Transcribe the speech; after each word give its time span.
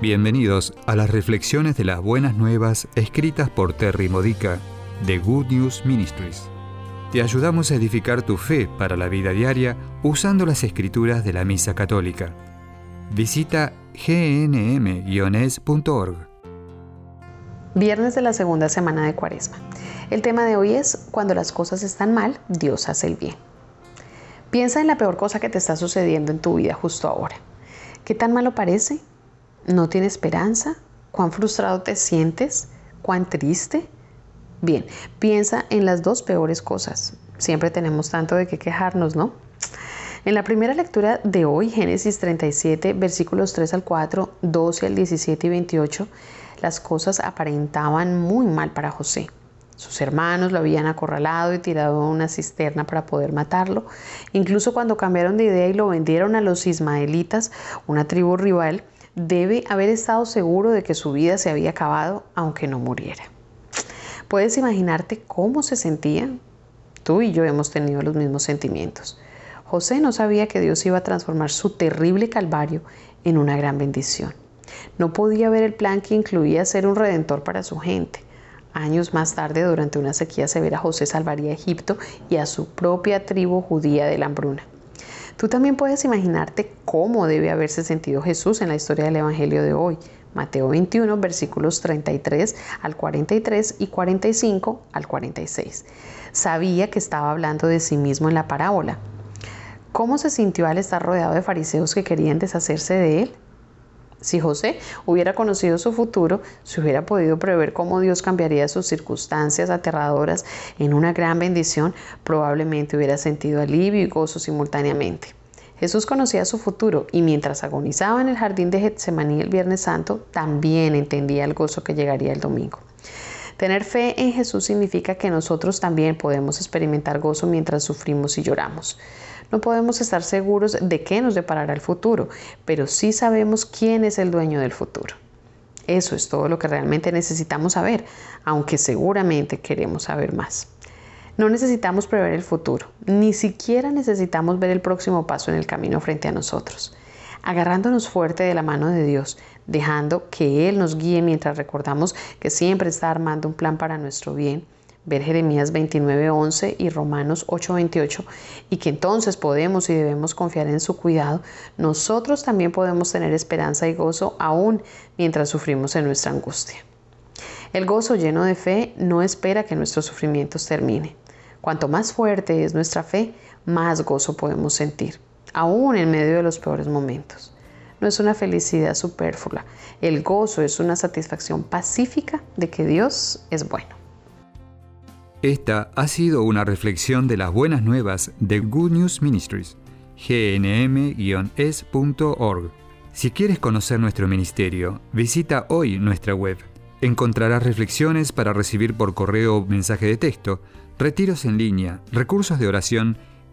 Bienvenidos 0.00 0.72
a 0.86 0.96
las 0.96 1.10
reflexiones 1.10 1.76
de 1.76 1.84
las 1.84 2.00
buenas 2.00 2.34
nuevas 2.34 2.88
escritas 2.94 3.50
por 3.50 3.74
Terry 3.74 4.08
Modica 4.08 4.58
de 5.04 5.18
Good 5.18 5.48
News 5.48 5.84
Ministries. 5.84 6.44
Te 7.12 7.20
ayudamos 7.20 7.70
a 7.70 7.74
edificar 7.74 8.22
tu 8.22 8.38
fe 8.38 8.66
para 8.78 8.96
la 8.96 9.08
vida 9.08 9.32
diaria 9.32 9.76
usando 10.02 10.46
las 10.46 10.64
escrituras 10.64 11.22
de 11.22 11.34
la 11.34 11.44
Misa 11.44 11.74
Católica. 11.74 12.32
Visita 13.10 13.74
gnm-es.org. 13.92 15.36
Viernes 17.74 18.14
de 18.14 18.22
la 18.22 18.32
segunda 18.32 18.70
semana 18.70 19.04
de 19.04 19.14
Cuaresma. 19.14 19.58
El 20.08 20.22
tema 20.22 20.46
de 20.46 20.56
hoy 20.56 20.72
es 20.72 21.08
Cuando 21.10 21.34
las 21.34 21.52
cosas 21.52 21.82
están 21.82 22.14
mal, 22.14 22.40
Dios 22.48 22.88
hace 22.88 23.06
el 23.06 23.16
bien. 23.16 23.34
Piensa 24.50 24.80
en 24.80 24.86
la 24.86 24.96
peor 24.96 25.18
cosa 25.18 25.40
que 25.40 25.50
te 25.50 25.58
está 25.58 25.76
sucediendo 25.76 26.32
en 26.32 26.38
tu 26.38 26.54
vida 26.54 26.72
justo 26.72 27.06
ahora. 27.06 27.36
¿Qué 28.06 28.14
tan 28.14 28.32
malo 28.32 28.54
parece? 28.54 28.98
¿No 29.66 29.88
tiene 29.88 30.06
esperanza? 30.06 30.76
¿Cuán 31.10 31.32
frustrado 31.32 31.82
te 31.82 31.94
sientes? 31.96 32.68
¿Cuán 33.02 33.28
triste? 33.28 33.88
Bien, 34.62 34.86
piensa 35.18 35.66
en 35.70 35.84
las 35.84 36.02
dos 36.02 36.22
peores 36.22 36.62
cosas. 36.62 37.14
Siempre 37.38 37.70
tenemos 37.70 38.10
tanto 38.10 38.36
de 38.36 38.46
qué 38.46 38.58
quejarnos, 38.58 39.16
¿no? 39.16 39.32
En 40.24 40.34
la 40.34 40.44
primera 40.44 40.74
lectura 40.74 41.20
de 41.24 41.44
hoy, 41.46 41.70
Génesis 41.70 42.18
37, 42.18 42.92
versículos 42.92 43.52
3 43.54 43.74
al 43.74 43.84
4, 43.84 44.30
12 44.42 44.86
al 44.86 44.94
17 44.94 45.46
y 45.46 45.50
28, 45.50 46.08
las 46.60 46.80
cosas 46.80 47.20
aparentaban 47.20 48.20
muy 48.20 48.46
mal 48.46 48.70
para 48.72 48.90
José. 48.90 49.28
Sus 49.76 50.02
hermanos 50.02 50.52
lo 50.52 50.58
habían 50.58 50.86
acorralado 50.86 51.54
y 51.54 51.58
tirado 51.58 52.02
a 52.02 52.08
una 52.08 52.28
cisterna 52.28 52.84
para 52.84 53.06
poder 53.06 53.32
matarlo. 53.32 53.86
Incluso 54.34 54.74
cuando 54.74 54.98
cambiaron 54.98 55.38
de 55.38 55.44
idea 55.44 55.68
y 55.68 55.72
lo 55.72 55.88
vendieron 55.88 56.36
a 56.36 56.42
los 56.42 56.66
ismaelitas, 56.66 57.50
una 57.86 58.06
tribu 58.06 58.36
rival, 58.36 58.84
debe 59.14 59.64
haber 59.68 59.88
estado 59.88 60.26
seguro 60.26 60.70
de 60.70 60.82
que 60.82 60.94
su 60.94 61.12
vida 61.12 61.38
se 61.38 61.50
había 61.50 61.70
acabado 61.70 62.24
aunque 62.34 62.66
no 62.66 62.78
muriera. 62.78 63.24
¿Puedes 64.28 64.56
imaginarte 64.56 65.22
cómo 65.26 65.62
se 65.62 65.76
sentía? 65.76 66.30
Tú 67.02 67.22
y 67.22 67.32
yo 67.32 67.44
hemos 67.44 67.70
tenido 67.70 68.02
los 68.02 68.14
mismos 68.14 68.42
sentimientos. 68.42 69.18
José 69.64 70.00
no 70.00 70.12
sabía 70.12 70.46
que 70.46 70.60
Dios 70.60 70.84
iba 70.86 70.98
a 70.98 71.04
transformar 71.04 71.50
su 71.50 71.70
terrible 71.70 72.28
calvario 72.28 72.82
en 73.24 73.38
una 73.38 73.56
gran 73.56 73.78
bendición. 73.78 74.34
No 74.98 75.12
podía 75.12 75.50
ver 75.50 75.62
el 75.62 75.74
plan 75.74 76.00
que 76.00 76.14
incluía 76.14 76.64
ser 76.64 76.86
un 76.86 76.96
redentor 76.96 77.42
para 77.42 77.62
su 77.62 77.78
gente. 77.78 78.20
Años 78.72 79.14
más 79.14 79.34
tarde, 79.34 79.64
durante 79.64 79.98
una 79.98 80.12
sequía 80.12 80.46
severa, 80.46 80.78
José 80.78 81.06
salvaría 81.06 81.50
a 81.50 81.54
Egipto 81.54 81.98
y 82.28 82.36
a 82.36 82.46
su 82.46 82.68
propia 82.68 83.26
tribu 83.26 83.60
judía 83.62 84.06
de 84.06 84.18
la 84.18 84.26
hambruna. 84.26 84.62
Tú 85.40 85.48
también 85.48 85.74
puedes 85.74 86.04
imaginarte 86.04 86.70
cómo 86.84 87.26
debe 87.26 87.50
haberse 87.50 87.82
sentido 87.82 88.20
Jesús 88.20 88.60
en 88.60 88.68
la 88.68 88.74
historia 88.74 89.06
del 89.06 89.16
Evangelio 89.16 89.62
de 89.62 89.72
hoy. 89.72 89.96
Mateo 90.34 90.68
21, 90.68 91.16
versículos 91.16 91.80
33 91.80 92.54
al 92.82 92.94
43 92.94 93.76
y 93.78 93.86
45 93.86 94.82
al 94.92 95.08
46. 95.08 95.86
Sabía 96.32 96.90
que 96.90 96.98
estaba 96.98 97.30
hablando 97.30 97.68
de 97.68 97.80
sí 97.80 97.96
mismo 97.96 98.28
en 98.28 98.34
la 98.34 98.48
parábola. 98.48 98.98
¿Cómo 99.92 100.18
se 100.18 100.28
sintió 100.28 100.66
al 100.66 100.76
estar 100.76 101.02
rodeado 101.02 101.32
de 101.32 101.40
fariseos 101.40 101.94
que 101.94 102.04
querían 102.04 102.38
deshacerse 102.38 102.92
de 102.92 103.22
él? 103.22 103.32
Si 104.20 104.38
José 104.38 104.78
hubiera 105.06 105.34
conocido 105.34 105.78
su 105.78 105.92
futuro, 105.92 106.42
se 106.62 106.80
hubiera 106.80 107.06
podido 107.06 107.38
prever 107.38 107.72
cómo 107.72 108.00
Dios 108.00 108.20
cambiaría 108.20 108.68
sus 108.68 108.86
circunstancias 108.86 109.70
aterradoras 109.70 110.44
en 110.78 110.92
una 110.92 111.12
gran 111.12 111.38
bendición, 111.38 111.94
probablemente 112.22 112.96
hubiera 112.96 113.16
sentido 113.16 113.62
alivio 113.62 114.02
y 114.02 114.06
gozo 114.06 114.38
simultáneamente. 114.38 115.34
Jesús 115.78 116.04
conocía 116.04 116.44
su 116.44 116.58
futuro 116.58 117.06
y 117.10 117.22
mientras 117.22 117.64
agonizaba 117.64 118.20
en 118.20 118.28
el 118.28 118.36
jardín 118.36 118.70
de 118.70 118.80
Getsemaní 118.80 119.40
el 119.40 119.48
Viernes 119.48 119.80
Santo, 119.80 120.26
también 120.30 120.94
entendía 120.94 121.44
el 121.44 121.54
gozo 121.54 121.82
que 121.82 121.94
llegaría 121.94 122.34
el 122.34 122.40
domingo. 122.40 122.80
Tener 123.60 123.84
fe 123.84 124.18
en 124.18 124.32
Jesús 124.32 124.64
significa 124.64 125.16
que 125.16 125.28
nosotros 125.28 125.80
también 125.80 126.16
podemos 126.16 126.56
experimentar 126.56 127.18
gozo 127.18 127.46
mientras 127.46 127.84
sufrimos 127.84 128.38
y 128.38 128.42
lloramos. 128.42 128.98
No 129.52 129.60
podemos 129.60 130.00
estar 130.00 130.22
seguros 130.22 130.78
de 130.80 131.04
qué 131.04 131.20
nos 131.20 131.34
deparará 131.34 131.74
el 131.74 131.82
futuro, 131.82 132.30
pero 132.64 132.86
sí 132.86 133.12
sabemos 133.12 133.66
quién 133.66 134.06
es 134.06 134.18
el 134.18 134.30
dueño 134.30 134.60
del 134.60 134.72
futuro. 134.72 135.14
Eso 135.86 136.16
es 136.16 136.30
todo 136.30 136.48
lo 136.48 136.58
que 136.58 136.68
realmente 136.68 137.12
necesitamos 137.12 137.74
saber, 137.74 138.06
aunque 138.46 138.78
seguramente 138.78 139.60
queremos 139.60 140.04
saber 140.04 140.32
más. 140.32 140.68
No 141.36 141.50
necesitamos 141.50 142.06
prever 142.06 142.32
el 142.32 142.42
futuro, 142.42 142.86
ni 143.04 143.34
siquiera 143.34 143.90
necesitamos 143.90 144.58
ver 144.58 144.70
el 144.70 144.80
próximo 144.80 145.26
paso 145.26 145.50
en 145.50 145.58
el 145.58 145.66
camino 145.66 146.00
frente 146.00 146.28
a 146.28 146.32
nosotros. 146.32 146.96
Agarrándonos 147.42 148.08
fuerte 148.08 148.42
de 148.42 148.54
la 148.54 148.62
mano 148.62 148.88
de 148.88 149.04
Dios, 149.04 149.38
dejando 149.66 150.28
que 150.30 150.68
Él 150.68 150.78
nos 150.78 150.96
guíe 150.96 151.22
mientras 151.22 151.56
recordamos 151.56 152.14
que 152.38 152.50
siempre 152.50 152.88
está 152.88 153.10
armando 153.10 153.48
un 153.48 153.54
plan 153.54 153.78
para 153.78 153.98
nuestro 153.98 154.34
bien, 154.34 154.64
ver 155.06 155.22
Jeremías 155.22 155.72
29:11 155.72 156.76
y 156.78 156.90
Romanos 156.90 157.44
8:28, 157.48 158.24
y 158.68 158.76
que 158.76 158.90
entonces 158.90 159.36
podemos 159.36 159.88
y 159.88 159.94
debemos 159.94 160.34
confiar 160.34 160.66
en 160.66 160.80
su 160.80 160.96
cuidado, 160.96 161.40
nosotros 161.78 162.44
también 162.44 162.72
podemos 162.72 163.10
tener 163.10 163.32
esperanza 163.32 163.88
y 163.88 163.94
gozo 163.94 164.36
aún 164.38 164.82
mientras 165.16 165.48
sufrimos 165.48 165.96
en 165.96 166.04
nuestra 166.04 166.32
angustia. 166.32 166.78
El 167.72 167.86
gozo 167.86 168.16
lleno 168.16 168.44
de 168.44 168.54
fe 168.54 168.94
no 168.96 169.22
espera 169.22 169.64
que 169.64 169.76
nuestros 169.76 170.06
sufrimientos 170.06 170.66
terminen. 170.66 171.14
Cuanto 171.60 171.88
más 171.88 172.12
fuerte 172.12 172.64
es 172.64 172.74
nuestra 172.74 173.02
fe, 173.02 173.32
más 173.64 174.02
gozo 174.02 174.36
podemos 174.36 174.74
sentir, 174.74 175.20
aún 175.52 175.96
en 175.96 176.10
medio 176.10 176.36
de 176.36 176.42
los 176.42 176.58
peores 176.58 176.88
momentos. 176.88 177.54
No 178.00 178.08
es 178.08 178.18
una 178.18 178.34
felicidad 178.34 178.94
superflua. 178.94 179.64
El 180.00 180.22
gozo 180.22 180.62
es 180.62 180.80
una 180.80 180.96
satisfacción 180.96 181.62
pacífica 181.62 182.42
de 182.56 182.70
que 182.70 182.86
Dios 182.86 183.46
es 183.50 183.68
bueno. 183.68 184.00
Esta 185.42 185.90
ha 185.94 186.06
sido 186.08 186.42
una 186.42 186.64
reflexión 186.64 187.26
de 187.26 187.36
las 187.36 187.52
buenas 187.52 187.82
nuevas 187.82 188.32
de 188.40 188.60
Good 188.60 188.92
News 188.92 189.22
Ministries, 189.22 189.76
gnm-es.org. 190.16 191.10
Si 193.12 193.30
quieres 193.30 193.58
conocer 193.58 193.98
nuestro 194.00 194.28
ministerio, 194.28 195.00
visita 195.12 195.66
hoy 195.68 195.98
nuestra 195.98 196.34
web. 196.34 196.58
Encontrarás 197.00 197.62
reflexiones 197.62 198.32
para 198.32 198.52
recibir 198.52 198.94
por 198.94 199.14
correo 199.14 199.56
o 199.56 199.66
mensaje 199.66 200.06
de 200.06 200.18
texto, 200.18 200.60
retiros 200.98 201.46
en 201.46 201.56
línea, 201.56 202.00
recursos 202.12 202.58
de 202.58 202.68
oración 202.68 203.16